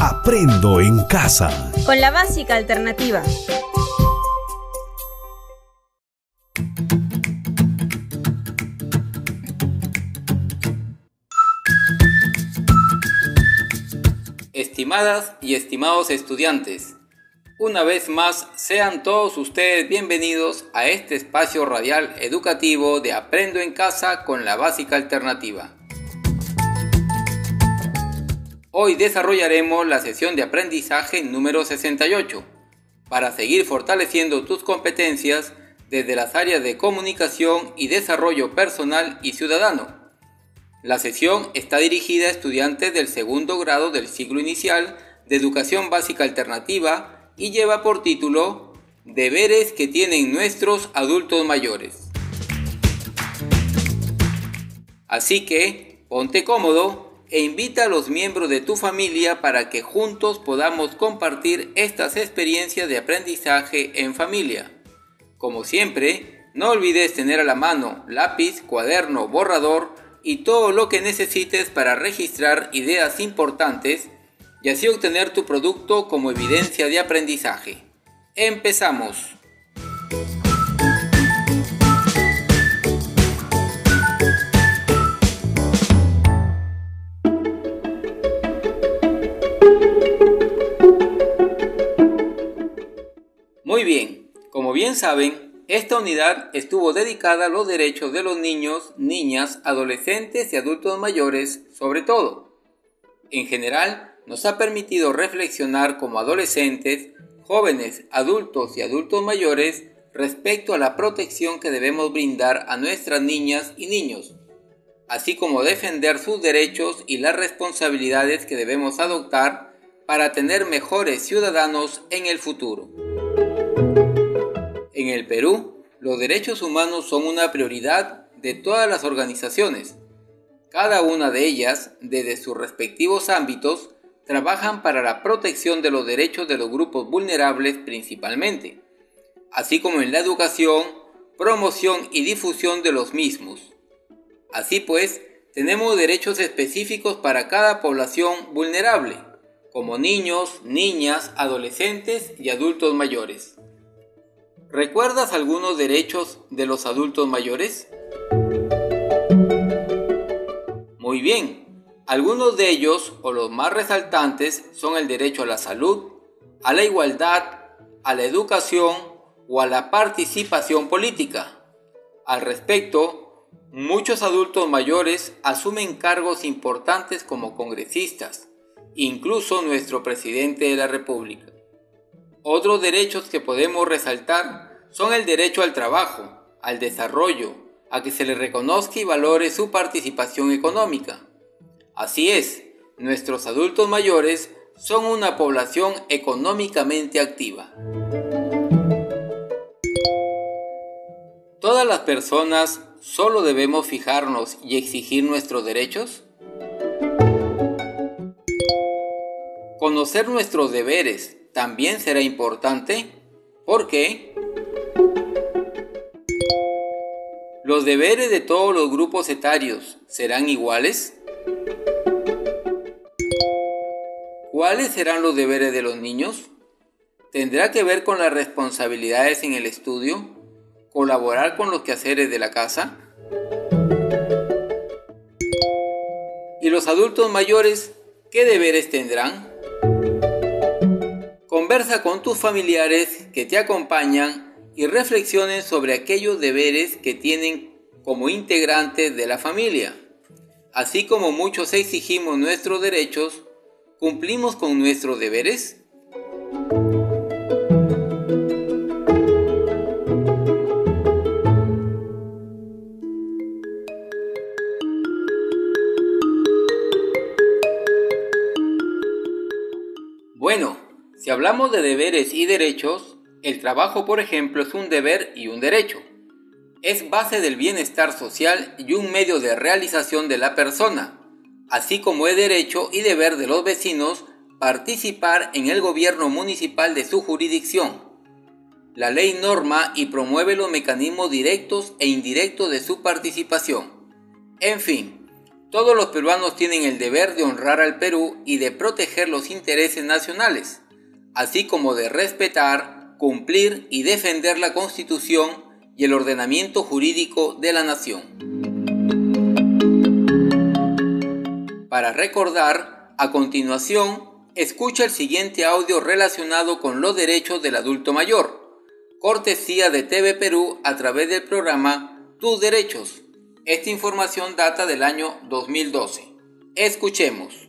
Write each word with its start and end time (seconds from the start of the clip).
Aprendo 0.00 0.80
en 0.80 1.04
casa. 1.06 1.72
Con 1.84 2.00
la 2.00 2.12
básica 2.12 2.54
alternativa. 2.54 3.20
Estimadas 14.52 15.32
y 15.40 15.56
estimados 15.56 16.10
estudiantes, 16.10 16.94
una 17.58 17.82
vez 17.82 18.08
más 18.08 18.46
sean 18.54 19.02
todos 19.02 19.36
ustedes 19.36 19.88
bienvenidos 19.88 20.66
a 20.74 20.86
este 20.86 21.16
espacio 21.16 21.64
radial 21.64 22.14
educativo 22.20 23.00
de 23.00 23.14
Aprendo 23.14 23.58
en 23.58 23.72
Casa 23.72 24.22
con 24.24 24.44
la 24.44 24.54
básica 24.54 24.94
alternativa. 24.94 25.77
Hoy 28.80 28.94
desarrollaremos 28.94 29.88
la 29.88 30.00
sesión 30.00 30.36
de 30.36 30.44
aprendizaje 30.44 31.24
número 31.24 31.64
68 31.64 32.44
para 33.08 33.34
seguir 33.34 33.64
fortaleciendo 33.64 34.44
tus 34.44 34.62
competencias 34.62 35.52
desde 35.90 36.14
las 36.14 36.36
áreas 36.36 36.62
de 36.62 36.76
comunicación 36.76 37.72
y 37.76 37.88
desarrollo 37.88 38.54
personal 38.54 39.18
y 39.20 39.32
ciudadano. 39.32 39.88
La 40.84 41.00
sesión 41.00 41.50
está 41.54 41.78
dirigida 41.78 42.28
a 42.28 42.30
estudiantes 42.30 42.94
del 42.94 43.08
segundo 43.08 43.58
grado 43.58 43.90
del 43.90 44.06
ciclo 44.06 44.38
inicial 44.38 44.96
de 45.26 45.34
educación 45.34 45.90
básica 45.90 46.22
alternativa 46.22 47.32
y 47.36 47.50
lleva 47.50 47.82
por 47.82 48.04
título 48.04 48.74
Deberes 49.04 49.72
que 49.72 49.88
tienen 49.88 50.32
nuestros 50.32 50.90
adultos 50.94 51.44
mayores. 51.44 52.10
Así 55.08 55.44
que 55.46 56.04
ponte 56.08 56.44
cómodo 56.44 57.07
e 57.30 57.40
invita 57.40 57.84
a 57.84 57.88
los 57.88 58.08
miembros 58.08 58.48
de 58.48 58.60
tu 58.60 58.76
familia 58.76 59.40
para 59.40 59.68
que 59.68 59.82
juntos 59.82 60.38
podamos 60.38 60.94
compartir 60.94 61.72
estas 61.74 62.16
experiencias 62.16 62.88
de 62.88 62.98
aprendizaje 62.98 64.02
en 64.02 64.14
familia. 64.14 64.70
Como 65.36 65.64
siempre, 65.64 66.46
no 66.54 66.70
olvides 66.70 67.14
tener 67.14 67.40
a 67.40 67.44
la 67.44 67.54
mano 67.54 68.04
lápiz, 68.08 68.62
cuaderno, 68.62 69.28
borrador 69.28 69.94
y 70.22 70.38
todo 70.38 70.72
lo 70.72 70.88
que 70.88 71.00
necesites 71.00 71.70
para 71.70 71.94
registrar 71.94 72.70
ideas 72.72 73.20
importantes 73.20 74.08
y 74.62 74.70
así 74.70 74.88
obtener 74.88 75.30
tu 75.30 75.44
producto 75.44 76.08
como 76.08 76.30
evidencia 76.30 76.86
de 76.86 76.98
aprendizaje. 76.98 77.84
Empezamos. 78.34 79.34
Muy 93.78 93.84
bien, 93.84 94.32
como 94.50 94.72
bien 94.72 94.96
saben, 94.96 95.62
esta 95.68 96.00
unidad 96.00 96.50
estuvo 96.52 96.92
dedicada 96.92 97.46
a 97.46 97.48
los 97.48 97.68
derechos 97.68 98.12
de 98.12 98.24
los 98.24 98.36
niños, 98.36 98.92
niñas, 98.96 99.60
adolescentes 99.62 100.52
y 100.52 100.56
adultos 100.56 100.98
mayores, 100.98 101.60
sobre 101.72 102.02
todo. 102.02 102.58
En 103.30 103.46
general, 103.46 104.16
nos 104.26 104.46
ha 104.46 104.58
permitido 104.58 105.12
reflexionar 105.12 105.96
como 105.96 106.18
adolescentes, 106.18 107.10
jóvenes, 107.44 108.02
adultos 108.10 108.76
y 108.76 108.82
adultos 108.82 109.22
mayores 109.22 109.84
respecto 110.12 110.74
a 110.74 110.78
la 110.78 110.96
protección 110.96 111.60
que 111.60 111.70
debemos 111.70 112.12
brindar 112.12 112.64
a 112.66 112.78
nuestras 112.78 113.22
niñas 113.22 113.74
y 113.76 113.86
niños, 113.86 114.34
así 115.06 115.36
como 115.36 115.62
defender 115.62 116.18
sus 116.18 116.42
derechos 116.42 117.04
y 117.06 117.18
las 117.18 117.36
responsabilidades 117.36 118.44
que 118.44 118.56
debemos 118.56 118.98
adoptar 118.98 119.78
para 120.04 120.32
tener 120.32 120.66
mejores 120.66 121.22
ciudadanos 121.22 122.02
en 122.10 122.26
el 122.26 122.40
futuro. 122.40 122.88
En 124.98 125.06
el 125.10 125.28
Perú, 125.28 125.84
los 126.00 126.18
derechos 126.18 126.60
humanos 126.60 127.08
son 127.08 127.24
una 127.24 127.52
prioridad 127.52 128.28
de 128.32 128.54
todas 128.54 128.90
las 128.90 129.04
organizaciones. 129.04 129.94
Cada 130.70 131.02
una 131.02 131.30
de 131.30 131.46
ellas, 131.46 131.92
desde 132.00 132.36
sus 132.36 132.56
respectivos 132.56 133.28
ámbitos, 133.28 133.90
trabajan 134.26 134.82
para 134.82 135.00
la 135.00 135.22
protección 135.22 135.82
de 135.82 135.92
los 135.92 136.04
derechos 136.04 136.48
de 136.48 136.58
los 136.58 136.68
grupos 136.68 137.08
vulnerables 137.08 137.78
principalmente, 137.78 138.80
así 139.52 139.78
como 139.78 140.02
en 140.02 140.10
la 140.10 140.18
educación, 140.18 140.82
promoción 141.36 142.08
y 142.10 142.24
difusión 142.24 142.82
de 142.82 142.90
los 142.90 143.14
mismos. 143.14 143.60
Así 144.52 144.80
pues, 144.80 145.22
tenemos 145.54 145.96
derechos 145.96 146.40
específicos 146.40 147.18
para 147.18 147.46
cada 147.46 147.80
población 147.80 148.52
vulnerable, 148.52 149.14
como 149.72 149.96
niños, 149.96 150.60
niñas, 150.64 151.30
adolescentes 151.36 152.32
y 152.36 152.50
adultos 152.50 152.94
mayores. 152.94 153.54
¿Recuerdas 154.70 155.32
algunos 155.32 155.78
derechos 155.78 156.40
de 156.50 156.66
los 156.66 156.84
adultos 156.84 157.26
mayores? 157.26 157.88
Muy 160.98 161.22
bien, 161.22 161.84
algunos 162.06 162.58
de 162.58 162.68
ellos 162.68 163.14
o 163.22 163.32
los 163.32 163.50
más 163.50 163.72
resaltantes 163.72 164.66
son 164.74 164.98
el 164.98 165.08
derecho 165.08 165.44
a 165.44 165.46
la 165.46 165.56
salud, 165.56 166.12
a 166.62 166.74
la 166.74 166.84
igualdad, 166.84 167.44
a 168.04 168.14
la 168.14 168.24
educación 168.24 168.94
o 169.48 169.62
a 169.62 169.66
la 169.66 169.90
participación 169.90 170.88
política. 170.88 171.64
Al 172.26 172.42
respecto, 172.42 173.48
muchos 173.72 174.22
adultos 174.22 174.68
mayores 174.68 175.32
asumen 175.44 175.96
cargos 175.96 176.44
importantes 176.44 177.24
como 177.24 177.56
congresistas, 177.56 178.50
incluso 178.94 179.62
nuestro 179.62 180.02
presidente 180.02 180.66
de 180.66 180.76
la 180.76 180.88
República. 180.88 181.57
Otros 182.50 182.80
derechos 182.80 183.24
que 183.24 183.42
podemos 183.42 183.86
resaltar 183.86 184.80
son 184.90 185.12
el 185.12 185.26
derecho 185.26 185.60
al 185.60 185.74
trabajo, 185.74 186.46
al 186.62 186.78
desarrollo, 186.78 187.54
a 187.90 188.02
que 188.02 188.10
se 188.10 188.24
le 188.24 188.34
reconozca 188.34 188.98
y 188.98 189.04
valore 189.04 189.50
su 189.50 189.70
participación 189.70 190.50
económica. 190.50 191.28
Así 191.94 192.30
es, 192.30 192.62
nuestros 192.96 193.46
adultos 193.46 193.90
mayores 193.90 194.50
son 194.78 195.04
una 195.04 195.36
población 195.36 195.92
económicamente 196.08 197.20
activa. 197.20 197.70
¿Todas 201.60 201.86
las 201.86 201.98
personas 201.98 202.80
solo 203.02 203.42
debemos 203.42 203.86
fijarnos 203.86 204.56
y 204.64 204.78
exigir 204.78 205.22
nuestros 205.22 205.66
derechos? 205.66 206.22
Conocer 209.78 210.30
nuestros 210.30 210.72
deberes 210.72 211.37
también 211.58 211.98
será 211.98 212.20
importante 212.20 213.10
porque 213.66 214.32
los 217.64 217.84
deberes 217.84 218.30
de 218.30 218.38
todos 218.38 218.72
los 218.72 218.88
grupos 218.92 219.28
etarios 219.28 219.98
serán 220.06 220.48
iguales. 220.48 221.14
¿Cuáles 224.52 224.92
serán 224.92 225.22
los 225.22 225.34
deberes 225.34 225.72
de 225.72 225.82
los 225.82 225.96
niños? 225.96 226.44
¿Tendrá 227.32 227.72
que 227.72 227.82
ver 227.82 228.04
con 228.04 228.20
las 228.20 228.32
responsabilidades 228.32 229.42
en 229.42 229.54
el 229.54 229.66
estudio? 229.66 230.28
¿Colaborar 230.92 231.56
con 231.56 231.72
los 231.72 231.82
quehaceres 231.82 232.30
de 232.30 232.38
la 232.38 232.52
casa? 232.52 232.98
¿Y 236.60 236.70
los 236.70 236.86
adultos 236.86 237.28
mayores 237.32 237.94
qué 238.30 238.44
deberes 238.44 238.90
tendrán? 238.90 239.47
Conversa 241.68 242.02
con 242.02 242.22
tus 242.22 242.38
familiares 242.38 243.26
que 243.34 243.44
te 243.44 243.58
acompañan 243.58 244.54
y 244.74 244.86
reflexionen 244.86 245.62
sobre 245.62 245.92
aquellos 245.92 246.40
deberes 246.40 246.96
que 246.96 247.12
tienen 247.12 247.78
como 248.02 248.30
integrantes 248.30 249.14
de 249.14 249.26
la 249.26 249.36
familia. 249.36 249.94
Así 250.72 251.04
como 251.04 251.30
muchos 251.30 251.74
exigimos 251.74 252.38
nuestros 252.38 252.80
derechos, 252.80 253.42
¿cumplimos 253.98 254.56
con 254.56 254.78
nuestros 254.78 255.20
deberes? 255.20 255.82
Hablamos 271.38 271.70
de 271.70 271.82
deberes 271.82 272.34
y 272.34 272.46
derechos, 272.46 273.16
el 273.44 273.60
trabajo, 273.60 274.04
por 274.04 274.18
ejemplo, 274.18 274.60
es 274.60 274.74
un 274.74 274.88
deber 274.88 275.32
y 275.36 275.46
un 275.46 275.60
derecho. 275.60 276.02
Es 276.82 277.08
base 277.10 277.40
del 277.40 277.54
bienestar 277.54 278.12
social 278.12 278.74
y 278.76 278.94
un 278.94 279.12
medio 279.12 279.38
de 279.38 279.54
realización 279.54 280.26
de 280.26 280.36
la 280.36 280.56
persona, 280.56 281.20
así 281.70 282.00
como 282.00 282.26
es 282.26 282.34
derecho 282.34 282.90
y 282.92 283.02
deber 283.02 283.36
de 283.36 283.46
los 283.46 283.62
vecinos 283.62 284.24
participar 284.58 285.52
en 285.54 285.70
el 285.70 285.80
gobierno 285.80 286.28
municipal 286.28 286.96
de 286.96 287.04
su 287.04 287.20
jurisdicción. 287.20 288.02
La 288.96 289.12
ley 289.12 289.38
norma 289.40 289.92
y 289.94 290.06
promueve 290.06 290.56
los 290.56 290.72
mecanismos 290.72 291.30
directos 291.30 291.92
e 292.00 292.08
indirectos 292.08 292.68
de 292.68 292.80
su 292.80 293.00
participación. 293.00 293.92
En 294.58 294.80
fin, 294.80 295.14
Todos 295.70 295.94
los 295.94 296.06
peruanos 296.06 296.56
tienen 296.56 296.84
el 296.84 296.98
deber 296.98 297.36
de 297.36 297.44
honrar 297.44 297.82
al 297.82 297.98
Perú 297.98 298.38
y 298.46 298.56
de 298.56 298.72
proteger 298.72 299.28
los 299.28 299.50
intereses 299.50 300.02
nacionales, 300.02 300.80
así 301.38 301.68
como 301.68 301.94
de 301.94 302.08
respetar, 302.08 303.14
cumplir 303.16 303.86
y 303.90 304.02
defender 304.02 304.58
la 304.58 304.74
Constitución 304.74 305.48
y 305.96 306.04
el 306.04 306.12
ordenamiento 306.12 306.82
jurídico 306.82 307.54
de 307.54 307.72
la 307.72 307.84
nación. 307.84 308.22
Para 311.88 312.12
recordar, 312.12 313.14
a 313.18 313.30
continuación, 313.30 314.48
escucha 314.56 315.04
el 315.04 315.12
siguiente 315.12 315.64
audio 315.64 316.00
relacionado 316.00 316.80
con 316.80 317.00
los 317.00 317.14
derechos 317.14 317.62
del 317.62 317.76
adulto 317.76 318.12
mayor, 318.12 318.82
cortesía 319.20 319.90
de 319.90 320.02
TV 320.02 320.34
Perú 320.34 320.80
a 320.82 320.96
través 320.96 321.28
del 321.28 321.44
programa 321.44 322.34
Tus 322.40 322.58
Derechos. 322.58 323.22
Esta 323.64 323.90
información 323.90 324.56
data 324.56 324.86
del 324.86 325.04
año 325.04 325.38
2012. 325.48 326.24
Escuchemos. 326.74 327.67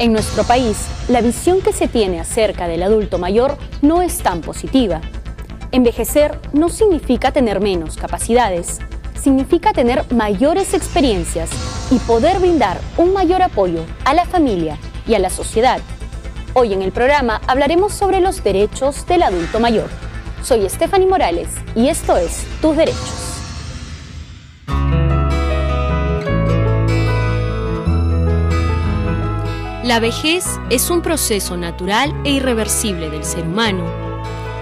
En 0.00 0.12
nuestro 0.12 0.44
país, 0.44 0.86
la 1.08 1.20
visión 1.20 1.60
que 1.60 1.72
se 1.72 1.88
tiene 1.88 2.20
acerca 2.20 2.68
del 2.68 2.84
adulto 2.84 3.18
mayor 3.18 3.58
no 3.82 4.00
es 4.00 4.18
tan 4.18 4.42
positiva. 4.42 5.00
Envejecer 5.72 6.38
no 6.52 6.68
significa 6.68 7.32
tener 7.32 7.60
menos 7.60 7.96
capacidades, 7.96 8.78
significa 9.20 9.72
tener 9.72 10.04
mayores 10.12 10.72
experiencias 10.72 11.50
y 11.90 11.98
poder 11.98 12.38
brindar 12.38 12.78
un 12.96 13.12
mayor 13.12 13.42
apoyo 13.42 13.80
a 14.04 14.14
la 14.14 14.24
familia 14.24 14.78
y 15.08 15.14
a 15.14 15.18
la 15.18 15.30
sociedad. 15.30 15.80
Hoy 16.54 16.74
en 16.74 16.82
el 16.82 16.92
programa 16.92 17.40
hablaremos 17.48 17.92
sobre 17.92 18.20
los 18.20 18.44
derechos 18.44 19.04
del 19.08 19.24
adulto 19.24 19.58
mayor. 19.58 19.88
Soy 20.44 20.68
Stephanie 20.68 21.08
Morales 21.08 21.48
y 21.74 21.88
esto 21.88 22.16
es 22.16 22.44
Tus 22.60 22.76
Derechos. 22.76 23.27
La 29.88 30.00
vejez 30.00 30.44
es 30.68 30.90
un 30.90 31.00
proceso 31.00 31.56
natural 31.56 32.14
e 32.22 32.32
irreversible 32.32 33.08
del 33.08 33.24
ser 33.24 33.46
humano. 33.46 33.86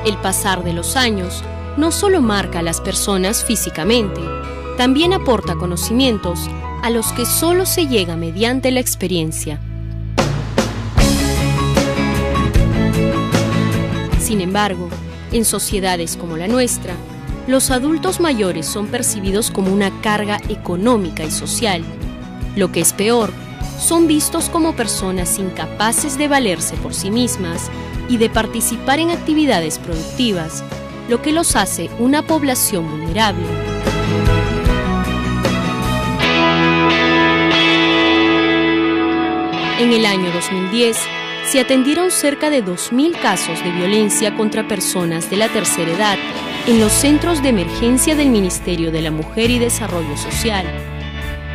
El 0.04 0.16
pasar 0.18 0.62
de 0.62 0.72
los 0.72 0.94
años 0.94 1.42
no 1.76 1.90
solo 1.90 2.22
marca 2.22 2.60
a 2.60 2.62
las 2.62 2.80
personas 2.80 3.44
físicamente, 3.44 4.20
también 4.76 5.12
aporta 5.12 5.56
conocimientos 5.56 6.48
a 6.84 6.90
los 6.90 7.12
que 7.12 7.26
solo 7.26 7.66
se 7.66 7.88
llega 7.88 8.14
mediante 8.14 8.70
la 8.70 8.78
experiencia. 8.78 9.58
Sin 14.20 14.40
embargo, 14.40 14.88
en 15.32 15.44
sociedades 15.44 16.16
como 16.16 16.36
la 16.36 16.46
nuestra, 16.46 16.94
los 17.48 17.72
adultos 17.72 18.20
mayores 18.20 18.64
son 18.64 18.86
percibidos 18.86 19.50
como 19.50 19.72
una 19.72 19.90
carga 20.02 20.38
económica 20.48 21.24
y 21.24 21.32
social. 21.32 21.82
Lo 22.54 22.70
que 22.70 22.80
es 22.80 22.92
peor, 22.92 23.32
son 23.78 24.06
vistos 24.06 24.48
como 24.48 24.74
personas 24.74 25.38
incapaces 25.38 26.18
de 26.18 26.28
valerse 26.28 26.76
por 26.76 26.94
sí 26.94 27.10
mismas 27.10 27.70
y 28.08 28.16
de 28.18 28.30
participar 28.30 28.98
en 28.98 29.10
actividades 29.10 29.78
productivas, 29.78 30.64
lo 31.08 31.22
que 31.22 31.32
los 31.32 31.56
hace 31.56 31.90
una 31.98 32.22
población 32.22 32.90
vulnerable. 32.90 33.44
En 39.78 39.92
el 39.92 40.06
año 40.06 40.32
2010, 40.32 40.96
se 41.44 41.60
atendieron 41.60 42.10
cerca 42.10 42.50
de 42.50 42.64
2.000 42.64 43.20
casos 43.20 43.62
de 43.62 43.70
violencia 43.70 44.34
contra 44.34 44.66
personas 44.66 45.30
de 45.30 45.36
la 45.36 45.48
tercera 45.48 45.92
edad 45.92 46.18
en 46.66 46.80
los 46.80 46.92
centros 46.92 47.42
de 47.42 47.50
emergencia 47.50 48.16
del 48.16 48.30
Ministerio 48.30 48.90
de 48.90 49.02
la 49.02 49.10
Mujer 49.10 49.50
y 49.50 49.58
Desarrollo 49.58 50.16
Social 50.16 50.95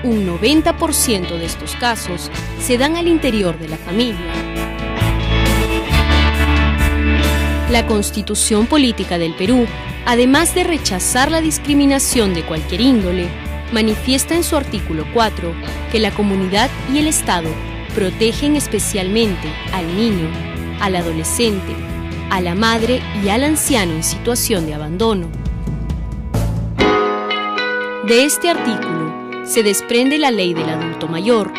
un 0.04 0.28
90% 0.28 1.38
de 1.38 1.46
estos 1.46 1.76
casos 1.76 2.32
se 2.60 2.78
dan 2.78 2.96
al 2.96 3.08
interior 3.08 3.58
de 3.60 3.68
la 3.68 3.78
familia. 3.78 4.34
La 7.70 7.86
Constitución 7.88 8.66
Política 8.68 9.18
del 9.18 9.34
Perú, 9.36 9.66
además 10.06 10.54
de 10.56 10.64
rechazar 10.64 11.32
la 11.32 11.42
discriminación 11.42 12.34
de 12.34 12.44
cualquier 12.44 12.82
índole, 12.82 13.30
manifiesta 13.72 14.36
en 14.36 14.44
su 14.44 14.58
artículo 14.58 15.06
4 15.14 15.54
que 15.92 16.00
la 16.00 16.12
comunidad 16.12 16.70
y 16.94 16.98
el 16.98 17.08
Estado 17.08 17.50
protegen 17.96 18.56
especialmente 18.56 19.48
al 19.74 19.96
niño, 19.96 20.30
al 20.82 20.96
adolescente, 20.96 21.74
a 22.30 22.42
la 22.42 22.56
madre 22.56 23.02
y 23.24 23.30
al 23.30 23.44
anciano 23.44 23.94
en 23.94 24.04
situación 24.04 24.66
de 24.66 24.74
abandono. 24.74 25.28
De 28.08 28.26
este 28.26 28.50
artículo 28.50 29.01
se 29.52 29.64
desprende 29.64 30.18
la 30.18 30.32
ley 30.32 30.54
del 30.54 30.70
adulto 30.70 31.10
mayor, 31.10 31.52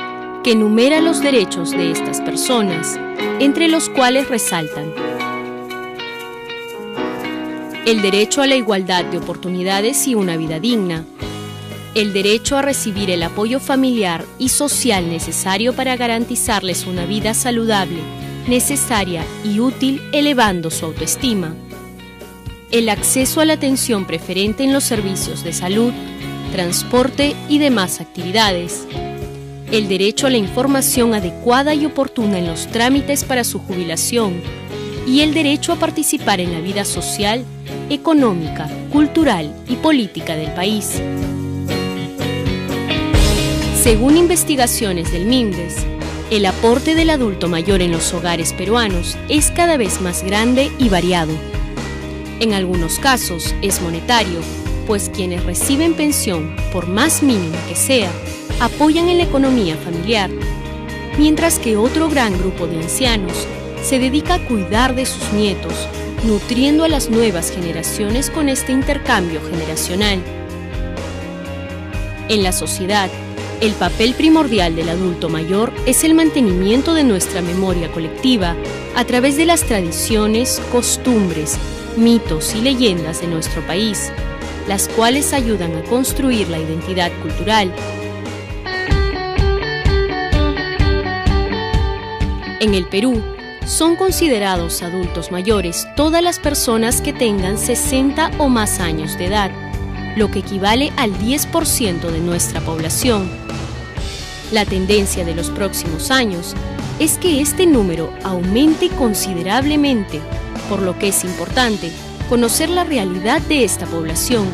que 0.42 0.52
enumera 0.52 1.02
los 1.02 1.20
derechos 1.20 1.72
de 1.72 1.90
estas 1.90 2.22
personas, 2.22 2.98
entre 3.38 3.68
los 3.68 3.90
cuales 3.90 4.30
resaltan 4.30 4.94
el 7.84 8.00
derecho 8.00 8.40
a 8.40 8.46
la 8.46 8.54
igualdad 8.54 9.04
de 9.04 9.18
oportunidades 9.18 10.06
y 10.06 10.14
una 10.14 10.36
vida 10.36 10.58
digna, 10.58 11.04
el 11.94 12.14
derecho 12.14 12.56
a 12.56 12.62
recibir 12.62 13.10
el 13.10 13.22
apoyo 13.24 13.60
familiar 13.60 14.24
y 14.38 14.48
social 14.48 15.10
necesario 15.10 15.74
para 15.74 15.96
garantizarles 15.96 16.86
una 16.86 17.04
vida 17.04 17.34
saludable, 17.34 17.98
necesaria 18.48 19.24
y 19.44 19.60
útil 19.60 20.00
elevando 20.12 20.70
su 20.70 20.86
autoestima, 20.86 21.54
el 22.70 22.88
acceso 22.88 23.42
a 23.42 23.44
la 23.44 23.54
atención 23.54 24.06
preferente 24.06 24.64
en 24.64 24.72
los 24.72 24.84
servicios 24.84 25.44
de 25.44 25.52
salud, 25.52 25.92
transporte 26.52 27.34
y 27.48 27.58
demás 27.58 28.00
actividades. 28.00 28.86
El 29.72 29.88
derecho 29.88 30.26
a 30.26 30.30
la 30.30 30.36
información 30.36 31.14
adecuada 31.14 31.74
y 31.74 31.86
oportuna 31.86 32.38
en 32.38 32.46
los 32.46 32.68
trámites 32.68 33.24
para 33.24 33.42
su 33.42 33.58
jubilación 33.58 34.40
y 35.06 35.22
el 35.22 35.34
derecho 35.34 35.72
a 35.72 35.76
participar 35.76 36.40
en 36.40 36.52
la 36.52 36.60
vida 36.60 36.84
social, 36.84 37.44
económica, 37.90 38.68
cultural 38.92 39.52
y 39.66 39.76
política 39.76 40.36
del 40.36 40.52
país. 40.52 41.00
Según 43.82 44.16
investigaciones 44.16 45.10
del 45.10 45.26
MINDES, 45.26 45.86
el 46.30 46.46
aporte 46.46 46.94
del 46.94 47.10
adulto 47.10 47.48
mayor 47.48 47.82
en 47.82 47.90
los 47.92 48.14
hogares 48.14 48.52
peruanos 48.52 49.18
es 49.28 49.50
cada 49.50 49.76
vez 49.76 50.00
más 50.00 50.22
grande 50.22 50.70
y 50.78 50.88
variado. 50.88 51.32
En 52.40 52.52
algunos 52.52 52.98
casos 52.98 53.54
es 53.60 53.82
monetario, 53.82 54.40
pues 54.86 55.10
quienes 55.14 55.44
reciben 55.44 55.94
pensión, 55.94 56.54
por 56.72 56.86
más 56.86 57.22
mínima 57.22 57.56
que 57.68 57.76
sea, 57.76 58.10
apoyan 58.60 59.08
en 59.08 59.18
la 59.18 59.24
economía 59.24 59.76
familiar, 59.76 60.30
mientras 61.18 61.58
que 61.58 61.76
otro 61.76 62.08
gran 62.08 62.38
grupo 62.38 62.66
de 62.66 62.76
ancianos 62.76 63.32
se 63.82 63.98
dedica 63.98 64.34
a 64.34 64.44
cuidar 64.46 64.94
de 64.94 65.06
sus 65.06 65.32
nietos, 65.32 65.74
nutriendo 66.24 66.84
a 66.84 66.88
las 66.88 67.10
nuevas 67.10 67.50
generaciones 67.50 68.30
con 68.30 68.48
este 68.48 68.72
intercambio 68.72 69.40
generacional. 69.50 70.20
En 72.28 72.42
la 72.42 72.52
sociedad, 72.52 73.10
el 73.60 73.72
papel 73.72 74.14
primordial 74.14 74.74
del 74.74 74.88
adulto 74.88 75.28
mayor 75.28 75.72
es 75.86 76.04
el 76.04 76.14
mantenimiento 76.14 76.94
de 76.94 77.04
nuestra 77.04 77.42
memoria 77.42 77.90
colectiva 77.92 78.56
a 78.96 79.04
través 79.04 79.36
de 79.36 79.46
las 79.46 79.62
tradiciones, 79.64 80.60
costumbres, 80.72 81.58
mitos 81.96 82.54
y 82.54 82.60
leyendas 82.60 83.20
de 83.20 83.28
nuestro 83.28 83.64
país, 83.66 84.10
las 84.68 84.88
cuales 84.88 85.32
ayudan 85.32 85.74
a 85.76 85.82
construir 85.84 86.48
la 86.48 86.58
identidad 86.58 87.10
cultural. 87.20 87.72
En 92.60 92.74
el 92.74 92.86
Perú, 92.86 93.20
son 93.66 93.96
considerados 93.96 94.82
adultos 94.82 95.30
mayores 95.30 95.86
todas 95.96 96.22
las 96.22 96.38
personas 96.38 97.00
que 97.00 97.12
tengan 97.12 97.58
60 97.58 98.32
o 98.38 98.48
más 98.48 98.80
años 98.80 99.16
de 99.18 99.26
edad, 99.26 99.50
lo 100.16 100.30
que 100.30 100.40
equivale 100.40 100.92
al 100.96 101.12
10% 101.18 102.00
de 102.10 102.20
nuestra 102.20 102.60
población. 102.60 103.30
La 104.52 104.64
tendencia 104.64 105.24
de 105.24 105.34
los 105.34 105.50
próximos 105.50 106.10
años 106.10 106.54
es 106.98 107.18
que 107.18 107.40
este 107.40 107.66
número 107.66 108.12
aumente 108.22 108.90
considerablemente, 108.90 110.20
por 110.68 110.82
lo 110.82 110.98
que 110.98 111.08
es 111.08 111.24
importante 111.24 111.90
conocer 112.32 112.70
la 112.70 112.82
realidad 112.82 113.42
de 113.42 113.62
esta 113.62 113.84
población 113.84 114.46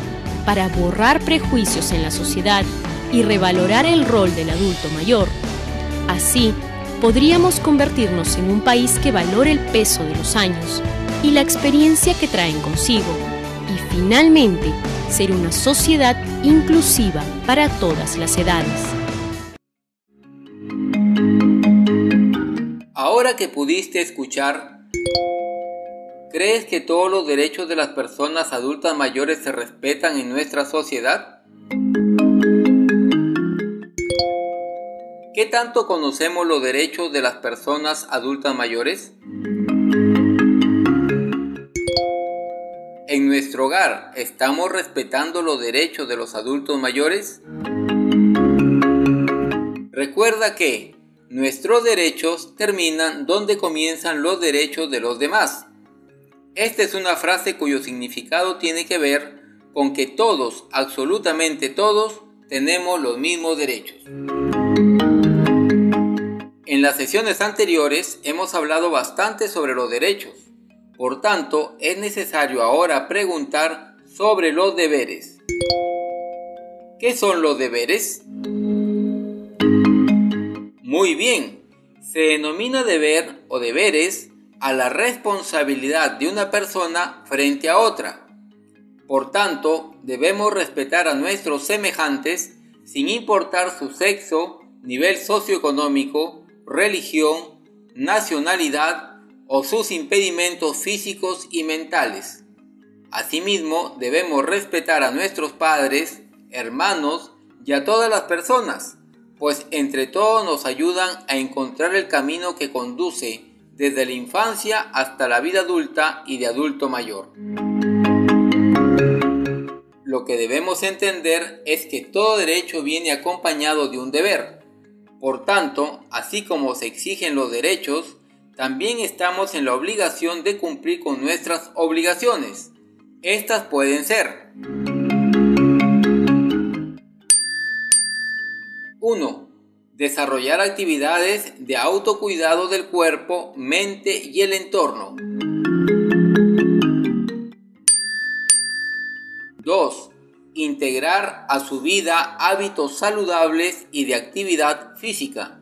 para 0.45 0.67
borrar 0.67 1.21
prejuicios 1.21 1.93
en 1.93 2.01
la 2.01 2.11
sociedad 2.11 2.65
y 3.13 3.23
revalorar 3.23 3.85
el 3.85 4.03
rol 4.03 4.35
del 4.35 4.49
adulto 4.49 4.89
mayor. 4.89 5.29
Así, 6.09 6.53
podríamos 6.99 7.61
convertirnos 7.61 8.35
en 8.35 8.51
un 8.51 8.59
país 8.59 8.99
que 8.99 9.13
valore 9.13 9.51
el 9.51 9.59
peso 9.59 10.03
de 10.03 10.13
los 10.13 10.35
años 10.35 10.83
y 11.23 11.31
la 11.31 11.39
experiencia 11.39 12.13
que 12.15 12.27
traen 12.27 12.59
consigo, 12.59 13.15
y 13.73 13.95
finalmente 13.95 14.73
ser 15.09 15.31
una 15.31 15.53
sociedad 15.53 16.17
inclusiva 16.43 17.23
para 17.45 17.69
todas 17.79 18.17
las 18.17 18.37
edades. 18.37 18.83
Ahora 22.93 23.37
que 23.37 23.47
pudiste 23.47 24.01
escuchar 24.01 24.79
¿crees 26.31 26.65
que 26.65 26.79
todos 26.79 27.09
los 27.09 27.25
derechos 27.25 27.67
de 27.67 27.75
las 27.75 27.89
personas 27.89 28.53
adultas 28.53 28.95
mayores 28.95 29.39
se 29.39 29.51
respetan 29.51 30.17
en 30.19 30.29
nuestra 30.29 30.65
sociedad? 30.65 31.41
¿Qué 35.33 35.45
tanto 35.45 35.87
conocemos 35.87 36.45
los 36.45 36.61
derechos 36.61 37.11
de 37.11 37.21
las 37.21 37.35
personas 37.35 38.07
adultas 38.09 38.55
mayores? 38.55 39.13
¿En 43.07 43.27
nuestro 43.27 43.65
hogar 43.65 44.11
estamos 44.15 44.71
respetando 44.71 45.41
los 45.41 45.59
derechos 45.59 46.07
de 46.07 46.15
los 46.15 46.35
adultos 46.35 46.79
mayores? 46.79 47.41
Recuerda 49.91 50.55
que 50.55 50.95
nuestros 51.29 51.83
derechos 51.83 52.55
terminan 52.55 53.25
donde 53.25 53.57
comienzan 53.57 54.21
los 54.21 54.39
derechos 54.39 54.91
de 54.91 54.99
los 54.99 55.19
demás. 55.19 55.68
Esta 56.55 56.83
es 56.83 56.93
una 56.93 57.15
frase 57.15 57.57
cuyo 57.57 57.81
significado 57.81 58.57
tiene 58.57 58.85
que 58.85 58.97
ver 58.97 59.39
con 59.73 59.93
que 59.93 60.07
todos, 60.07 60.65
absolutamente 60.71 61.69
todos, 61.69 62.21
tenemos 62.49 62.99
los 62.99 63.17
mismos 63.17 63.57
derechos. 63.57 63.97
En 66.65 66.81
las 66.81 66.97
sesiones 66.97 67.41
anteriores 67.41 68.19
hemos 68.23 68.55
hablado 68.55 68.89
bastante 68.89 69.47
sobre 69.47 69.75
los 69.75 69.89
derechos. 69.89 70.33
Por 70.97 71.21
tanto, 71.21 71.77
es 71.79 71.97
necesario 71.97 72.61
ahora 72.61 73.07
preguntar 73.07 73.95
sobre 74.07 74.51
los 74.51 74.75
deberes. 74.75 75.37
¿Qué 76.99 77.15
son 77.15 77.41
los 77.41 77.57
deberes? 77.57 78.23
Muy 80.83 81.15
bien, 81.15 81.61
se 82.01 82.19
denomina 82.19 82.83
deber 82.83 83.43
o 83.47 83.59
deberes 83.59 84.29
a 84.59 84.73
la 84.73 84.89
responsabilidad 84.89 86.11
de 86.19 86.27
una 86.27 86.51
persona 86.51 87.23
frente 87.25 87.69
a 87.69 87.77
otra. 87.77 88.27
Por 89.07 89.31
tanto, 89.31 89.95
debemos 90.03 90.53
respetar 90.53 91.07
a 91.07 91.15
nuestros 91.15 91.65
semejantes 91.65 92.55
sin 92.85 93.09
importar 93.09 93.77
su 93.77 93.91
sexo, 93.91 94.61
nivel 94.83 95.17
socioeconómico, 95.17 96.45
religión, 96.65 97.59
nacionalidad 97.95 99.21
o 99.47 99.63
sus 99.63 99.91
impedimentos 99.91 100.77
físicos 100.77 101.47
y 101.49 101.63
mentales. 101.63 102.43
Asimismo, 103.11 103.95
debemos 103.99 104.45
respetar 104.45 105.03
a 105.03 105.11
nuestros 105.11 105.53
padres, 105.53 106.21
hermanos 106.51 107.31
y 107.65 107.73
a 107.73 107.83
todas 107.83 108.09
las 108.09 108.21
personas, 108.21 108.97
pues 109.37 109.65
entre 109.71 110.05
todos 110.05 110.45
nos 110.45 110.65
ayudan 110.65 111.09
a 111.27 111.37
encontrar 111.37 111.95
el 111.95 112.07
camino 112.07 112.55
que 112.55 112.71
conduce 112.71 113.48
desde 113.79 114.05
la 114.05 114.11
infancia 114.11 114.81
hasta 114.93 115.29
la 115.29 115.39
vida 115.39 115.61
adulta 115.61 116.21
y 116.27 116.37
de 116.37 116.47
adulto 116.47 116.89
mayor. 116.89 117.31
Lo 120.03 120.25
que 120.25 120.35
debemos 120.35 120.83
entender 120.83 121.63
es 121.65 121.85
que 121.85 122.01
todo 122.01 122.37
derecho 122.37 122.83
viene 122.83 123.13
acompañado 123.13 123.87
de 123.87 123.97
un 123.97 124.11
deber. 124.11 124.59
Por 125.21 125.45
tanto, 125.45 126.03
así 126.11 126.43
como 126.43 126.75
se 126.75 126.87
exigen 126.87 127.35
los 127.35 127.51
derechos, 127.51 128.17
también 128.57 128.99
estamos 128.99 129.55
en 129.55 129.63
la 129.63 129.73
obligación 129.75 130.43
de 130.43 130.57
cumplir 130.57 130.99
con 130.99 131.21
nuestras 131.21 131.71
obligaciones. 131.75 132.71
Estas 133.21 133.63
pueden 133.67 134.03
ser 134.03 134.51
1. 138.99 139.48
Desarrollar 139.99 140.61
actividades 140.61 141.67
de 141.67 141.75
autocuidado 141.75 142.69
del 142.69 142.85
cuerpo, 142.85 143.51
mente 143.57 144.15
y 144.15 144.43
el 144.43 144.53
entorno. 144.53 145.17
2. 149.57 150.09
Integrar 150.53 151.45
a 151.49 151.59
su 151.59 151.81
vida 151.81 152.37
hábitos 152.39 152.97
saludables 152.97 153.87
y 153.91 154.05
de 154.05 154.15
actividad 154.15 154.95
física. 154.95 155.59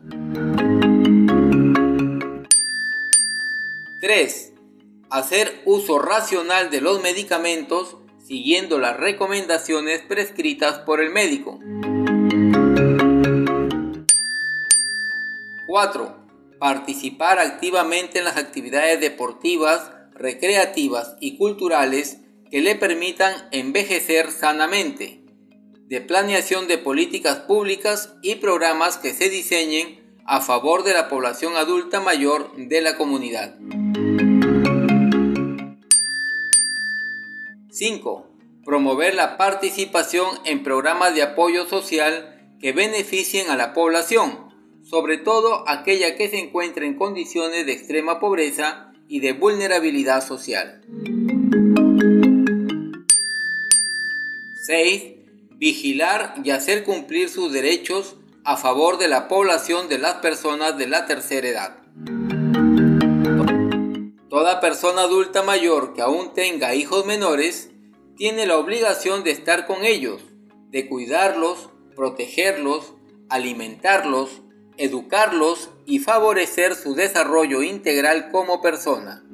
3. 4.00 4.52
Hacer 5.10 5.62
uso 5.64 5.98
racional 5.98 6.70
de 6.70 6.80
los 6.80 7.02
medicamentos 7.02 7.96
siguiendo 8.24 8.78
las 8.78 8.96
recomendaciones 8.96 10.02
prescritas 10.02 10.78
por 10.78 11.00
el 11.00 11.10
médico. 11.10 11.58
4. 15.78 16.12
Participar 16.58 17.38
activamente 17.38 18.18
en 18.18 18.24
las 18.24 18.36
actividades 18.36 18.98
deportivas, 18.98 19.92
recreativas 20.12 21.14
y 21.20 21.36
culturales 21.36 22.18
que 22.50 22.60
le 22.62 22.74
permitan 22.74 23.32
envejecer 23.52 24.32
sanamente. 24.32 25.22
De 25.86 26.00
planeación 26.00 26.66
de 26.66 26.78
políticas 26.78 27.36
públicas 27.36 28.12
y 28.22 28.34
programas 28.34 28.96
que 28.96 29.14
se 29.14 29.30
diseñen 29.30 30.00
a 30.26 30.40
favor 30.40 30.82
de 30.82 30.94
la 30.94 31.08
población 31.08 31.54
adulta 31.54 32.00
mayor 32.00 32.50
de 32.56 32.80
la 32.80 32.96
comunidad. 32.96 33.54
5. 37.70 38.26
Promover 38.64 39.14
la 39.14 39.36
participación 39.36 40.26
en 40.44 40.64
programas 40.64 41.14
de 41.14 41.22
apoyo 41.22 41.68
social 41.68 42.56
que 42.60 42.72
beneficien 42.72 43.48
a 43.50 43.56
la 43.56 43.72
población, 43.74 44.47
sobre 44.88 45.18
todo 45.18 45.68
aquella 45.68 46.16
que 46.16 46.28
se 46.28 46.38
encuentra 46.38 46.86
en 46.86 46.94
condiciones 46.94 47.66
de 47.66 47.72
extrema 47.72 48.20
pobreza 48.20 48.92
y 49.06 49.20
de 49.20 49.32
vulnerabilidad 49.32 50.26
social. 50.26 50.80
6. 54.62 55.02
Vigilar 55.56 56.34
y 56.42 56.50
hacer 56.50 56.84
cumplir 56.84 57.28
sus 57.28 57.52
derechos 57.52 58.16
a 58.44 58.56
favor 58.56 58.96
de 58.96 59.08
la 59.08 59.28
población 59.28 59.88
de 59.88 59.98
las 59.98 60.14
personas 60.14 60.78
de 60.78 60.86
la 60.86 61.04
tercera 61.04 61.48
edad. 61.48 61.76
Toda 64.30 64.60
persona 64.60 65.02
adulta 65.02 65.42
mayor 65.42 65.94
que 65.94 66.02
aún 66.02 66.32
tenga 66.32 66.74
hijos 66.74 67.04
menores 67.04 67.70
tiene 68.16 68.46
la 68.46 68.56
obligación 68.56 69.22
de 69.22 69.32
estar 69.32 69.66
con 69.66 69.84
ellos, 69.84 70.22
de 70.70 70.88
cuidarlos, 70.88 71.70
protegerlos, 71.94 72.94
alimentarlos, 73.28 74.42
educarlos 74.78 75.70
y 75.86 75.98
favorecer 75.98 76.74
su 76.74 76.94
desarrollo 76.94 77.62
integral 77.62 78.30
como 78.30 78.62
persona. 78.62 79.24